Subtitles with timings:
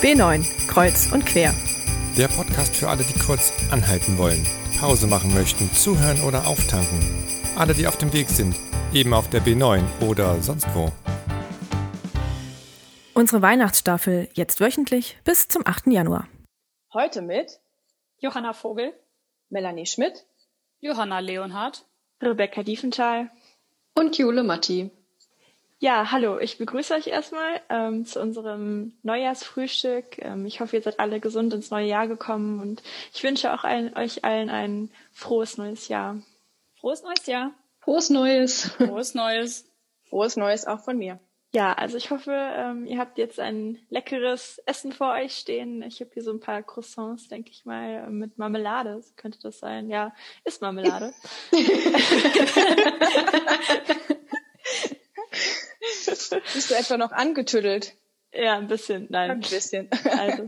[0.00, 1.52] B9, Kreuz und Quer.
[2.16, 4.46] Der Podcast für alle, die kurz anhalten wollen,
[4.78, 7.00] Pause machen möchten, zuhören oder auftanken.
[7.56, 8.54] Alle, die auf dem Weg sind,
[8.92, 10.92] eben auf der B9 oder sonst wo.
[13.12, 15.88] Unsere Weihnachtsstaffel jetzt wöchentlich bis zum 8.
[15.88, 16.28] Januar.
[16.94, 17.58] Heute mit
[18.18, 18.92] Johanna Vogel,
[19.48, 20.26] Melanie Schmidt,
[20.78, 21.84] Johanna Leonhardt,
[22.22, 23.32] Rebecca Diefenthal
[23.96, 24.92] und Jule Matti.
[25.80, 30.18] Ja, hallo, ich begrüße euch erstmal ähm, zu unserem Neujahrsfrühstück.
[30.18, 32.82] Ähm, ich hoffe, ihr seid alle gesund ins neue Jahr gekommen und
[33.14, 36.20] ich wünsche auch allen, euch allen ein frohes neues Jahr.
[36.80, 37.52] Frohes neues Jahr.
[37.78, 38.72] Frohes Neues.
[38.76, 39.70] Frohes Neues.
[40.08, 41.20] Frohes Neues auch von mir.
[41.54, 45.82] Ja, also ich hoffe, ähm, ihr habt jetzt ein leckeres Essen vor euch stehen.
[45.82, 49.00] Ich habe hier so ein paar Croissants, denke ich mal, mit Marmelade.
[49.00, 49.88] So könnte das sein.
[49.88, 50.12] Ja,
[50.44, 51.14] ist Marmelade.
[56.54, 57.94] Bist du etwa noch angetüdelt?
[58.32, 59.06] Ja, ein bisschen.
[59.10, 59.30] Nein.
[59.30, 59.88] Ein bisschen.
[60.04, 60.46] Also.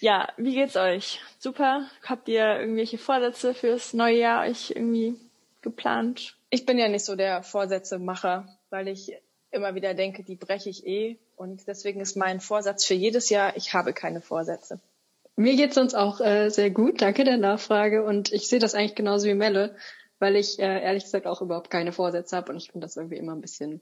[0.00, 1.20] Ja, wie geht's euch?
[1.38, 1.88] Super.
[2.02, 5.18] Habt ihr irgendwelche Vorsätze fürs neue Jahr euch irgendwie
[5.62, 6.36] geplant?
[6.50, 9.16] Ich bin ja nicht so der Vorsätzemacher, weil ich
[9.50, 11.18] immer wieder denke, die breche ich eh.
[11.36, 14.80] Und deswegen ist mein Vorsatz für jedes Jahr, ich habe keine Vorsätze.
[15.34, 17.02] Mir geht's sonst auch äh, sehr gut.
[17.02, 18.04] Danke der Nachfrage.
[18.04, 19.76] Und ich sehe das eigentlich genauso wie Melle
[20.18, 23.16] weil ich äh, ehrlich gesagt auch überhaupt keine Vorsätze habe und ich finde das irgendwie
[23.16, 23.80] immer ein bisschen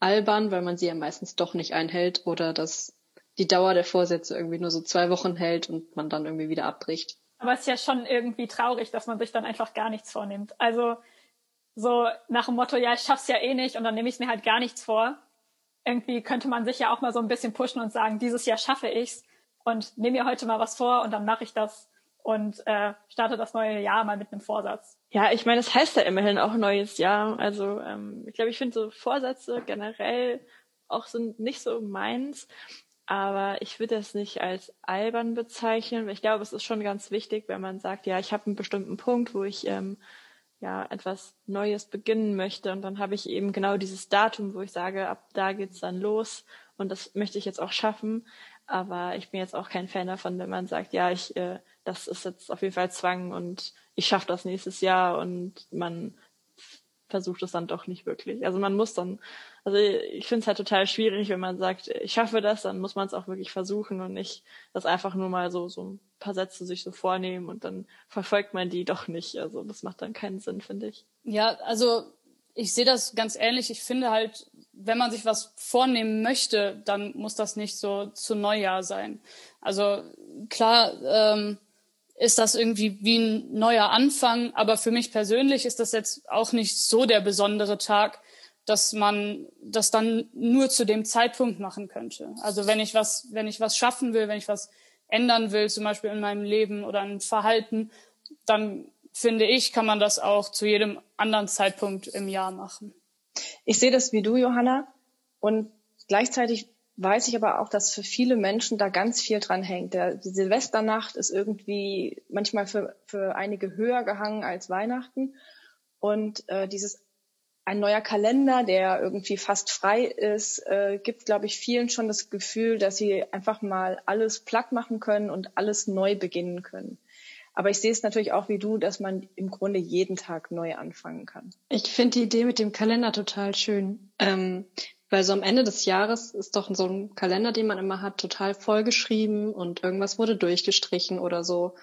[0.00, 2.96] albern, weil man sie ja meistens doch nicht einhält oder dass
[3.38, 6.64] die Dauer der Vorsätze irgendwie nur so zwei Wochen hält und man dann irgendwie wieder
[6.64, 7.16] abbricht.
[7.38, 10.60] Aber es ist ja schon irgendwie traurig, dass man sich dann einfach gar nichts vornimmt.
[10.60, 10.96] Also
[11.76, 14.26] so nach dem Motto, ja, ich schaff's ja eh nicht und dann nehme ich mir
[14.26, 15.16] halt gar nichts vor.
[15.84, 18.58] Irgendwie könnte man sich ja auch mal so ein bisschen pushen und sagen, dieses Jahr
[18.58, 19.22] schaffe ich's
[19.64, 21.88] und nehme mir heute mal was vor und dann mache ich das
[22.28, 24.98] und äh, starte das neue Jahr mal mit einem Vorsatz.
[25.08, 27.38] Ja, ich meine, es heißt ja immerhin auch neues Jahr.
[27.38, 30.38] Also ähm, ich glaube, ich finde so Vorsätze generell
[30.88, 32.46] auch sind nicht so meins.
[33.06, 36.06] Aber ich würde das nicht als albern bezeichnen.
[36.10, 38.98] Ich glaube, es ist schon ganz wichtig, wenn man sagt, ja, ich habe einen bestimmten
[38.98, 39.96] Punkt, wo ich ähm,
[40.60, 42.72] ja etwas Neues beginnen möchte.
[42.72, 45.98] Und dann habe ich eben genau dieses Datum, wo ich sage, ab da geht's dann
[45.98, 46.44] los.
[46.76, 48.26] Und das möchte ich jetzt auch schaffen.
[48.68, 52.06] Aber ich bin jetzt auch kein Fan davon, wenn man sagt, ja, ich äh, das
[52.06, 56.14] ist jetzt auf jeden Fall Zwang und ich schaffe das nächstes Jahr und man
[57.08, 58.44] versucht es dann doch nicht wirklich.
[58.44, 59.18] Also man muss dann,
[59.64, 62.94] also ich finde es halt total schwierig, wenn man sagt, ich schaffe das, dann muss
[62.94, 66.34] man es auch wirklich versuchen und nicht das einfach nur mal so, so ein paar
[66.34, 69.38] Sätze sich so vornehmen und dann verfolgt man die doch nicht.
[69.38, 71.06] Also das macht dann keinen Sinn, finde ich.
[71.24, 72.12] Ja, also
[72.54, 73.70] ich sehe das ganz ähnlich.
[73.70, 74.50] Ich finde halt,
[74.80, 79.20] wenn man sich was vornehmen möchte, dann muss das nicht so zu Neujahr sein.
[79.60, 80.02] Also
[80.48, 81.58] klar, ähm,
[82.18, 84.52] ist das irgendwie wie ein neuer Anfang.
[84.54, 88.20] Aber für mich persönlich ist das jetzt auch nicht so der besondere Tag,
[88.66, 92.34] dass man das dann nur zu dem Zeitpunkt machen könnte.
[92.42, 94.68] Also wenn ich was, wenn ich was schaffen will, wenn ich was
[95.08, 97.90] ändern will, zum Beispiel in meinem Leben oder ein Verhalten,
[98.44, 102.94] dann finde ich, kann man das auch zu jedem anderen Zeitpunkt im Jahr machen.
[103.64, 104.86] Ich sehe das wie du, Johanna.
[105.40, 105.70] Und
[106.08, 109.94] gleichzeitig weiß ich aber auch, dass für viele Menschen da ganz viel dran hängt.
[109.94, 115.34] Die Silvesternacht ist irgendwie manchmal für, für einige höher gehangen als Weihnachten.
[116.00, 117.00] Und äh, dieses
[117.64, 122.30] ein neuer Kalender, der irgendwie fast frei ist, äh, gibt, glaube ich, vielen schon das
[122.30, 126.96] Gefühl, dass sie einfach mal alles platt machen können und alles neu beginnen können.
[127.58, 130.76] Aber ich sehe es natürlich auch wie du, dass man im Grunde jeden Tag neu
[130.76, 131.50] anfangen kann.
[131.68, 134.12] Ich finde die Idee mit dem Kalender total schön.
[134.20, 134.66] Ähm,
[135.10, 138.18] weil so am Ende des Jahres ist doch so ein Kalender, den man immer hat,
[138.18, 141.74] total vollgeschrieben und irgendwas wurde durchgestrichen oder so.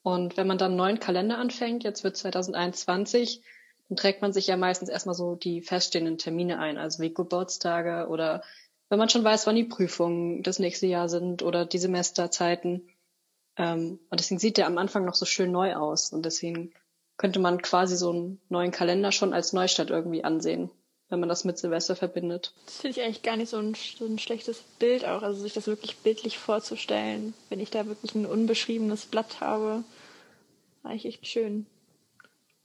[0.00, 3.42] Und wenn man dann einen neuen Kalender anfängt, jetzt wird 2021,
[3.90, 8.08] dann trägt man sich ja meistens erstmal so die feststehenden Termine ein, also wie Geburtstage
[8.08, 8.42] oder
[8.88, 12.88] wenn man schon weiß, wann die Prüfungen das nächste Jahr sind oder die Semesterzeiten.
[13.58, 16.12] Ähm, und deswegen sieht der am Anfang noch so schön neu aus.
[16.12, 16.72] Und deswegen
[17.18, 20.70] könnte man quasi so einen neuen Kalender schon als Neustart irgendwie ansehen
[21.08, 22.52] wenn man das mit Silvester verbindet.
[22.66, 25.54] Das finde ich eigentlich gar nicht so ein, so ein schlechtes Bild auch, also sich
[25.54, 29.84] das wirklich bildlich vorzustellen, wenn ich da wirklich ein unbeschriebenes Blatt habe.
[30.82, 31.66] Eigentlich echt schön.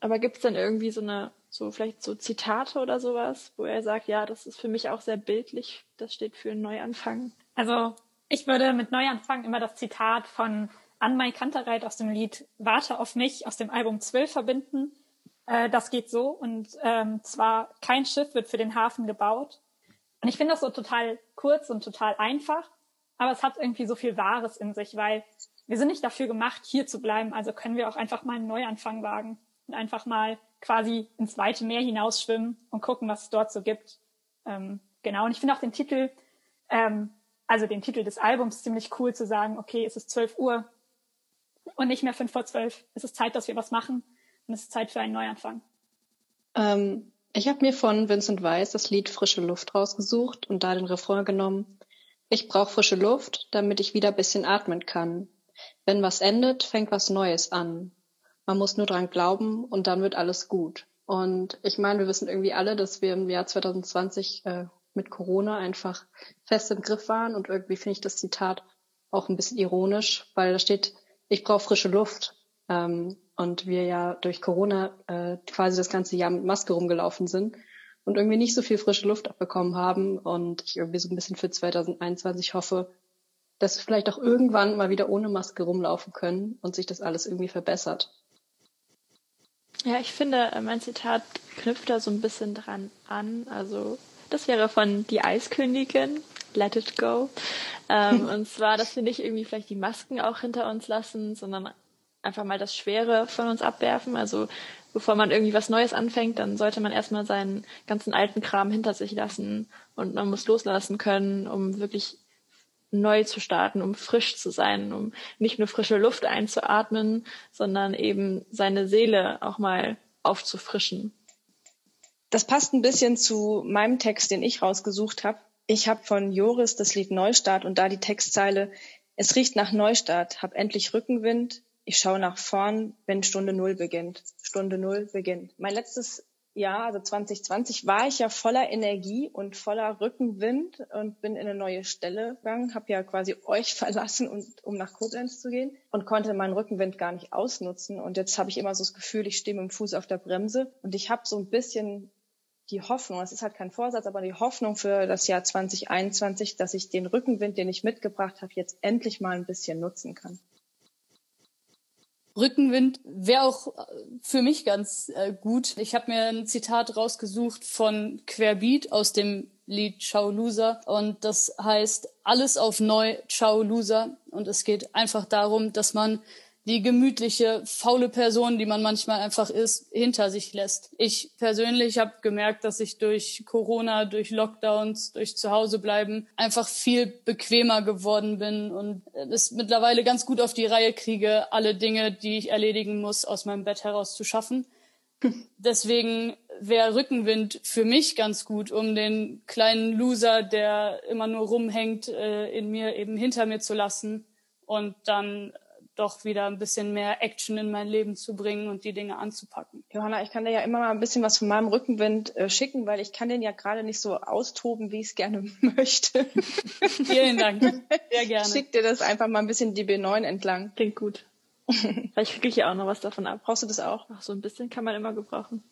[0.01, 4.07] Aber gibt's dann irgendwie so eine, so vielleicht so Zitate oder sowas, wo er sagt,
[4.07, 7.31] ja, das ist für mich auch sehr bildlich, das steht für einen Neuanfang?
[7.56, 7.95] Also
[8.28, 10.69] ich würde mit Neuanfang immer das Zitat von
[11.04, 14.94] Anmai Kantereit aus dem Lied Warte auf mich aus dem Album 12 verbinden
[15.46, 19.62] äh, das geht so und ähm, zwar kein Schiff wird für den Hafen gebaut.
[20.22, 22.70] Und ich finde das so total kurz und total einfach,
[23.18, 25.24] aber es hat irgendwie so viel Wahres in sich, weil
[25.68, 27.34] wir sind nicht dafür gemacht, hier zu bleiben.
[27.34, 31.66] Also können wir auch einfach mal einen Neuanfang wagen und einfach mal quasi ins weite
[31.66, 34.00] Meer hinausschwimmen und gucken, was es dort so gibt.
[34.46, 35.26] Ähm, genau.
[35.26, 36.10] Und ich finde auch den Titel
[36.70, 37.14] ähm,
[37.48, 40.66] also den Titel des Albums ziemlich cool zu sagen, okay, es ist 12 Uhr
[41.75, 42.86] und nicht mehr fünf vor zwölf.
[42.94, 44.04] Es ist Zeit, dass wir was machen
[44.48, 45.62] und es ist Zeit für einen Neuanfang.
[46.56, 50.86] Ähm, ich habe mir von Vincent Weiss das Lied Frische Luft rausgesucht und da den
[50.86, 51.80] Refrain genommen.
[52.30, 55.27] Ich brauche frische Luft, damit ich wieder bisschen atmen kann.
[55.86, 57.92] Wenn was endet, fängt was Neues an.
[58.45, 60.86] Man muss nur dran glauben und dann wird alles gut.
[61.06, 65.57] Und ich meine, wir wissen irgendwie alle, dass wir im Jahr 2020 äh, mit Corona
[65.57, 66.06] einfach
[66.45, 67.36] fest im Griff waren.
[67.36, 68.63] Und irgendwie finde ich das Zitat
[69.12, 70.94] auch ein bisschen ironisch, weil da steht,
[71.28, 72.36] ich brauche frische Luft.
[72.70, 77.58] Ähm, und wir ja durch Corona äh, quasi das ganze Jahr mit Maske rumgelaufen sind
[78.06, 80.18] und irgendwie nicht so viel frische Luft abbekommen haben.
[80.20, 82.94] Und ich irgendwie so ein bisschen für 2021 hoffe,
[83.60, 87.26] dass wir vielleicht auch irgendwann mal wieder ohne Maske rumlaufen können und sich das alles
[87.26, 88.12] irgendwie verbessert.
[89.86, 91.24] Ja, ich finde, äh, mein Zitat
[91.58, 93.48] knüpft da so ein bisschen dran an.
[93.50, 93.98] Also,
[94.30, 96.22] das wäre von Die Eiskönigin,
[96.56, 97.30] Let It Go.
[97.90, 101.70] Ähm, und zwar, dass wir nicht irgendwie vielleicht die Masken auch hinter uns lassen, sondern
[102.22, 104.16] einfach mal das Schwere von uns abwerfen.
[104.16, 104.48] Also,
[104.94, 108.94] bevor man irgendwie was Neues anfängt, dann sollte man erstmal seinen ganzen alten Kram hinter
[108.94, 112.18] sich lassen und man muss loslassen können, um wirklich
[112.94, 118.46] neu zu starten, um frisch zu sein, um nicht nur frische Luft einzuatmen, sondern eben
[118.52, 121.12] seine Seele auch mal aufzufrischen.
[122.30, 125.40] Das passt ein bisschen zu meinem Text, den ich rausgesucht habe.
[125.65, 128.71] Ich habe von Joris das Lied Neustart und da die Textzeile
[129.15, 134.24] Es riecht nach Neustart, hab endlich Rückenwind, ich schaue nach vorn, wenn Stunde Null beginnt.
[134.42, 135.54] Stunde Null beginnt.
[135.57, 141.36] Mein letztes Jahr, also 2020, war ich ja voller Energie und voller Rückenwind und bin
[141.36, 145.50] in eine neue Stelle gegangen, habe ja quasi euch verlassen, und, um nach Koblenz zu
[145.50, 148.00] gehen und konnte meinen Rückenwind gar nicht ausnutzen.
[148.00, 150.18] Und jetzt habe ich immer so das Gefühl, ich stehe mit dem Fuß auf der
[150.18, 152.12] Bremse und ich habe so ein bisschen
[152.69, 156.74] die Hoffnung, es ist halt kein Vorsatz, aber die Hoffnung für das Jahr 2021, dass
[156.74, 160.39] ich den Rückenwind, den ich mitgebracht habe, jetzt endlich mal ein bisschen nutzen kann.
[162.36, 163.86] Rückenwind wäre auch äh,
[164.21, 165.77] für mich ganz äh, gut.
[165.77, 171.56] Ich habe mir ein Zitat rausgesucht von Querbeat aus dem Lied Ciao Loser und das
[171.62, 176.21] heißt alles auf neu Ciao Loser und es geht einfach darum, dass man
[176.65, 180.94] die gemütliche, faule Person, die man manchmal einfach ist, hinter sich lässt.
[180.98, 187.81] Ich persönlich habe gemerkt, dass ich durch Corona, durch Lockdowns, durch Zuhausebleiben einfach viel bequemer
[187.81, 192.50] geworden bin und es mittlerweile ganz gut auf die Reihe kriege, alle Dinge, die ich
[192.50, 194.66] erledigen muss, aus meinem Bett heraus zu schaffen.
[195.57, 202.07] Deswegen wäre Rückenwind für mich ganz gut, um den kleinen Loser, der immer nur rumhängt,
[202.07, 204.25] äh, in mir eben hinter mir zu lassen
[204.66, 205.51] und dann
[205.95, 209.84] doch wieder ein bisschen mehr Action in mein Leben zu bringen und die Dinge anzupacken.
[209.92, 212.86] Johanna, ich kann dir ja immer mal ein bisschen was von meinem Rückenwind äh, schicken,
[212.86, 216.25] weil ich kann den ja gerade nicht so austoben, wie ich es gerne möchte.
[216.25, 217.62] Vielen Dank.
[218.12, 218.50] Sehr gerne.
[218.50, 220.72] Schick dir das einfach mal ein bisschen die B9 entlang.
[220.75, 221.25] Klingt gut.
[221.68, 223.42] Vielleicht kriege ich ja auch noch was davon ab.
[223.44, 224.07] Brauchst du das auch?
[224.10, 225.63] Ach, so ein bisschen kann man immer gebrauchen.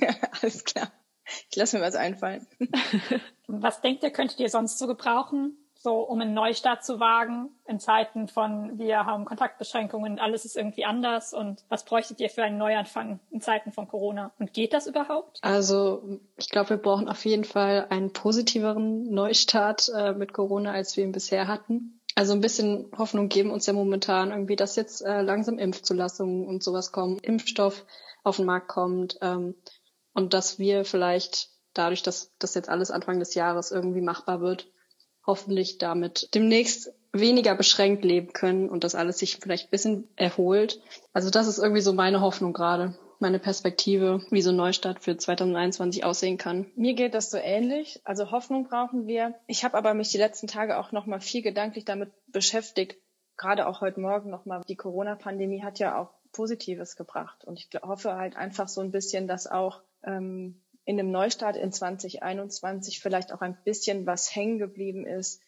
[0.00, 0.92] ja, alles klar.
[1.50, 2.46] Ich lasse mir was einfallen.
[3.48, 5.56] was denkt ihr, könntet ihr sonst so gebrauchen?
[5.86, 10.84] So um einen Neustart zu wagen in Zeiten von wir haben Kontaktbeschränkungen, alles ist irgendwie
[10.84, 14.88] anders und was bräuchtet ihr für einen Neuanfang in Zeiten von Corona und geht das
[14.88, 15.38] überhaupt?
[15.42, 20.96] Also ich glaube, wir brauchen auf jeden Fall einen positiveren Neustart äh, mit Corona, als
[20.96, 22.00] wir ihn bisher hatten.
[22.16, 26.64] Also ein bisschen Hoffnung geben uns ja momentan irgendwie, dass jetzt äh, langsam Impfzulassungen und
[26.64, 27.86] sowas kommen, Impfstoff
[28.24, 29.54] auf den Markt kommt ähm,
[30.14, 34.66] und dass wir vielleicht dadurch, dass das jetzt alles Anfang des Jahres irgendwie machbar wird,
[35.26, 40.80] hoffentlich damit demnächst weniger beschränkt leben können und das alles sich vielleicht ein bisschen erholt.
[41.12, 46.04] Also das ist irgendwie so meine Hoffnung gerade, meine Perspektive, wie so Neustart für 2021
[46.04, 46.70] aussehen kann.
[46.76, 48.00] Mir geht das so ähnlich.
[48.04, 49.34] Also Hoffnung brauchen wir.
[49.46, 52.96] Ich habe aber mich die letzten Tage auch noch mal viel gedanklich damit beschäftigt.
[53.36, 54.62] Gerade auch heute Morgen noch mal.
[54.68, 59.26] Die Corona-Pandemie hat ja auch Positives gebracht und ich hoffe halt einfach so ein bisschen,
[59.26, 65.04] dass auch ähm, in dem Neustart in 2021 vielleicht auch ein bisschen was hängen geblieben
[65.04, 65.42] ist,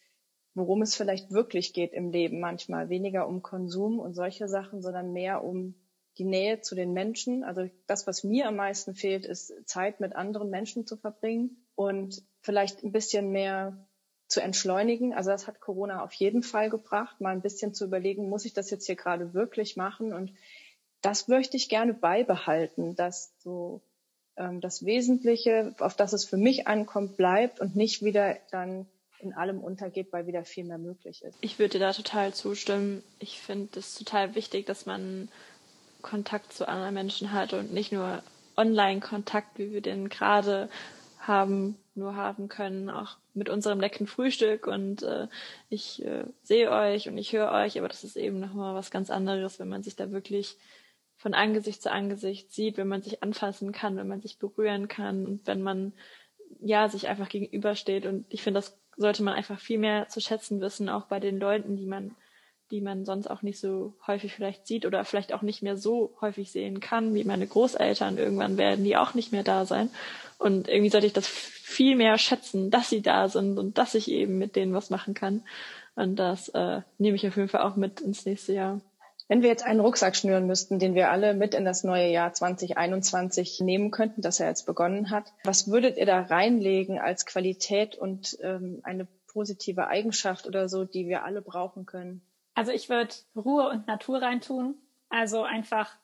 [0.55, 2.89] worum es vielleicht wirklich geht im Leben manchmal.
[2.91, 5.77] Weniger um Konsum und solche Sachen, sondern mehr um
[6.19, 7.45] die Nähe zu den Menschen.
[7.45, 12.21] Also das, was mir am meisten fehlt, ist Zeit mit anderen Menschen zu verbringen und
[12.41, 13.87] vielleicht ein bisschen mehr
[14.27, 15.15] zu entschleunigen.
[15.15, 18.55] Also das hat Corona auf jeden Fall gebracht, mal ein bisschen zu überlegen, muss ich
[18.55, 20.13] das jetzt hier gerade wirklich machen?
[20.13, 20.35] Und
[21.01, 23.83] das möchte ich gerne beibehalten, dass so
[24.61, 28.87] das Wesentliche, auf das es für mich ankommt, bleibt und nicht wieder dann
[29.21, 31.37] in allem untergeht, weil wieder viel mehr möglich ist.
[31.41, 33.03] Ich würde dir da total zustimmen.
[33.19, 35.29] Ich finde es total wichtig, dass man
[36.03, 38.23] Kontakt zu anderen Menschen hat und nicht nur
[38.57, 40.69] Online-Kontakt, wie wir den gerade
[41.19, 45.27] haben nur haben können, auch mit unserem leckeren Frühstück und äh,
[45.69, 49.11] ich äh, sehe euch und ich höre euch, aber das ist eben nochmal was ganz
[49.11, 50.57] anderes, wenn man sich da wirklich
[51.19, 55.27] von Angesicht zu Angesicht sieht, wenn man sich anfassen kann, wenn man sich berühren kann
[55.27, 55.93] und wenn man
[56.61, 60.61] ja sich einfach gegenübersteht und ich finde, das sollte man einfach viel mehr zu schätzen
[60.61, 62.17] wissen, auch bei den Leuten, die man
[62.71, 66.15] die man sonst auch nicht so häufig vielleicht sieht oder vielleicht auch nicht mehr so
[66.21, 68.19] häufig sehen kann, wie meine Großeltern.
[68.19, 69.89] Irgendwann werden die auch nicht mehr da sein.
[70.39, 74.11] Und irgendwie sollte ich das viel mehr schätzen, dass sie da sind und dass ich
[74.11, 75.43] eben mit denen was machen kann.
[75.95, 78.81] Und das äh, nehme ich auf jeden Fall auch mit ins nächste Jahr.
[79.29, 82.33] Wenn wir jetzt einen Rucksack schnüren müssten, den wir alle mit in das neue Jahr
[82.33, 87.95] 2021 nehmen könnten, das er jetzt begonnen hat, was würdet ihr da reinlegen als Qualität
[87.95, 92.23] und ähm, eine positive Eigenschaft oder so, die wir alle brauchen können?
[92.55, 94.75] Also ich würde Ruhe und Natur reintun.
[95.11, 95.95] Also einfach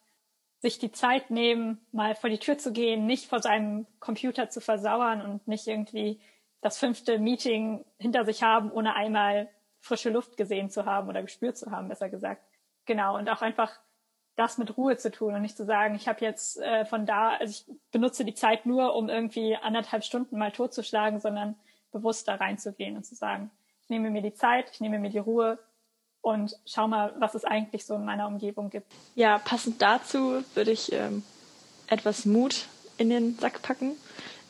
[0.61, 4.61] sich die Zeit nehmen, mal vor die Tür zu gehen, nicht vor seinem Computer zu
[4.61, 6.21] versauern und nicht irgendwie
[6.61, 9.49] das fünfte Meeting hinter sich haben, ohne einmal
[9.81, 12.43] frische Luft gesehen zu haben oder gespürt zu haben, besser gesagt.
[12.87, 13.71] Genau, und auch einfach
[14.37, 17.31] das mit Ruhe zu tun und nicht zu sagen, ich habe jetzt äh, von da,
[17.31, 21.55] also ich benutze die Zeit nur, um irgendwie anderthalb Stunden mal totzuschlagen, sondern
[21.93, 23.51] bewusst da reinzugehen und zu sagen,
[23.83, 25.59] ich nehme mir die Zeit, ich nehme mir die Ruhe
[26.21, 28.91] und schau mal, was es eigentlich so in meiner Umgebung gibt.
[29.15, 31.23] Ja, passend dazu würde ich ähm,
[31.87, 33.93] etwas Mut in den Sack packen.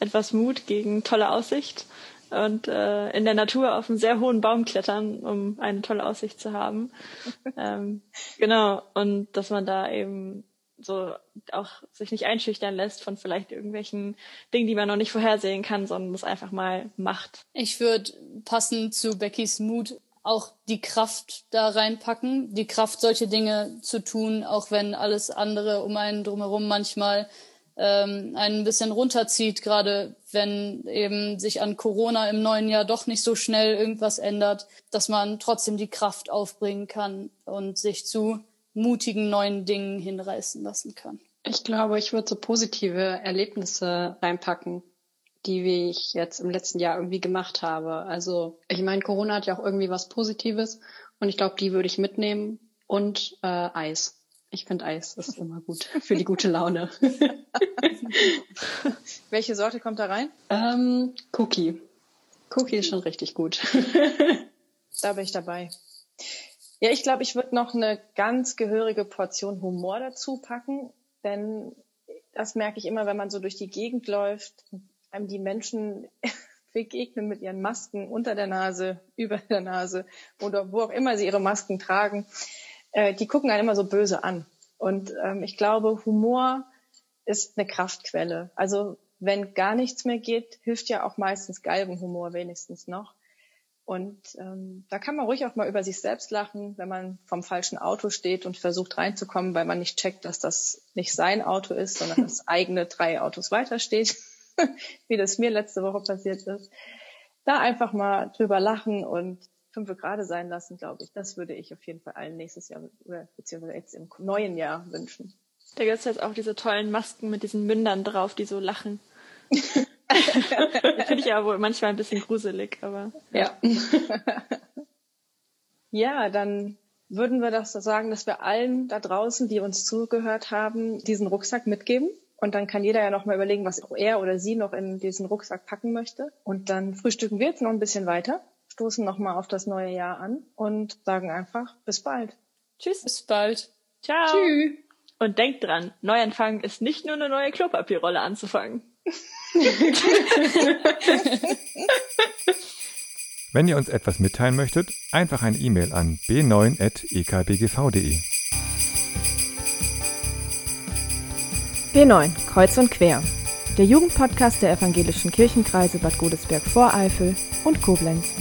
[0.00, 1.86] Etwas Mut gegen tolle Aussicht
[2.30, 6.40] und äh, in der Natur auf einen sehr hohen Baum klettern, um eine tolle Aussicht
[6.40, 6.90] zu haben.
[7.56, 8.02] ähm,
[8.38, 10.44] genau, und dass man da eben
[10.78, 11.12] so
[11.52, 14.16] auch sich nicht einschüchtern lässt von vielleicht irgendwelchen
[14.52, 17.46] Dingen, die man noch nicht vorhersehen kann, sondern das einfach mal macht.
[17.52, 18.12] Ich würde
[18.44, 24.42] passend zu Beckys Mut auch die Kraft da reinpacken, die Kraft, solche Dinge zu tun,
[24.42, 27.28] auch wenn alles andere um einen drumherum manchmal
[27.76, 33.22] ähm, ein bisschen runterzieht, gerade wenn eben sich an Corona im neuen Jahr doch nicht
[33.22, 38.40] so schnell irgendwas ändert, dass man trotzdem die Kraft aufbringen kann und sich zu
[38.74, 41.20] mutigen neuen Dingen hinreißen lassen kann.
[41.44, 44.82] Ich glaube, ich würde so positive Erlebnisse reinpacken
[45.46, 47.94] die ich jetzt im letzten Jahr irgendwie gemacht habe.
[47.94, 50.80] Also ich meine, Corona hat ja auch irgendwie was Positives
[51.20, 54.23] und ich glaube, die würde ich mitnehmen und äh, Eis.
[54.54, 56.88] Ich finde Eis ist immer gut für die gute Laune.
[59.30, 60.30] Welche Sorte kommt da rein?
[60.48, 61.82] Ähm, Cookie.
[62.54, 63.60] Cookie ist schon richtig gut.
[65.02, 65.70] da bin ich dabei.
[66.78, 70.92] Ja, ich glaube, ich würde noch eine ganz gehörige Portion Humor dazu packen,
[71.24, 71.74] denn
[72.32, 74.64] das merke ich immer, wenn man so durch die Gegend läuft
[75.10, 76.06] einem die Menschen
[76.72, 80.06] begegnen mit ihren Masken unter der Nase, über der Nase
[80.40, 82.24] oder wo auch immer sie ihre Masken tragen,
[82.94, 84.46] äh, die gucken einen immer so böse an.
[84.78, 86.64] Und ähm, ich glaube, Humor
[87.26, 88.50] ist eine Kraftquelle.
[88.54, 93.14] Also wenn gar nichts mehr geht, hilft ja auch meistens Galgenhumor wenigstens noch.
[93.86, 97.42] Und ähm, da kann man ruhig auch mal über sich selbst lachen, wenn man vom
[97.42, 101.74] falschen Auto steht und versucht reinzukommen, weil man nicht checkt, dass das nicht sein Auto
[101.74, 104.16] ist, sondern das eigene drei Autos weiter steht.
[105.08, 106.70] wie das mir letzte Woche passiert ist.
[107.44, 109.38] Da einfach mal drüber lachen und
[109.74, 111.12] fünf gerade sein lassen, glaube ich.
[111.12, 114.90] Das würde ich auf jeden Fall allen nächstes Jahr oder beziehungsweise jetzt im neuen Jahr
[114.90, 115.34] wünschen.
[115.76, 119.00] Da gibt es jetzt auch diese tollen Masken mit diesen Mündern drauf, die so lachen.
[119.50, 123.12] Finde ich ja wohl manchmal ein bisschen gruselig, aber.
[123.32, 123.58] Ja.
[125.90, 126.78] ja, dann
[127.08, 131.66] würden wir das sagen, dass wir allen da draußen, die uns zugehört haben, diesen Rucksack
[131.66, 134.98] mitgeben und dann kann jeder ja noch mal überlegen, was er oder sie noch in
[134.98, 136.32] diesen Rucksack packen möchte.
[136.42, 139.92] Und dann frühstücken wir jetzt noch ein bisschen weiter, stoßen noch mal auf das neue
[139.92, 142.36] Jahr an und sagen einfach bis bald.
[142.80, 143.04] Tschüss.
[143.04, 143.70] Bis bald.
[144.02, 144.26] Ciao.
[144.32, 144.72] Tschüss.
[145.20, 148.82] Und denkt dran, Neuanfang ist nicht nur eine neue Klopapierrolle anzufangen.
[153.52, 158.18] Wenn ihr uns etwas mitteilen möchtet, einfach eine E-Mail an b9.ekbgv.de.
[161.92, 163.22] B9, Kreuz und Quer.
[163.78, 168.32] Der Jugendpodcast der evangelischen Kirchenkreise Bad Godesberg-Voreifel und Koblenz.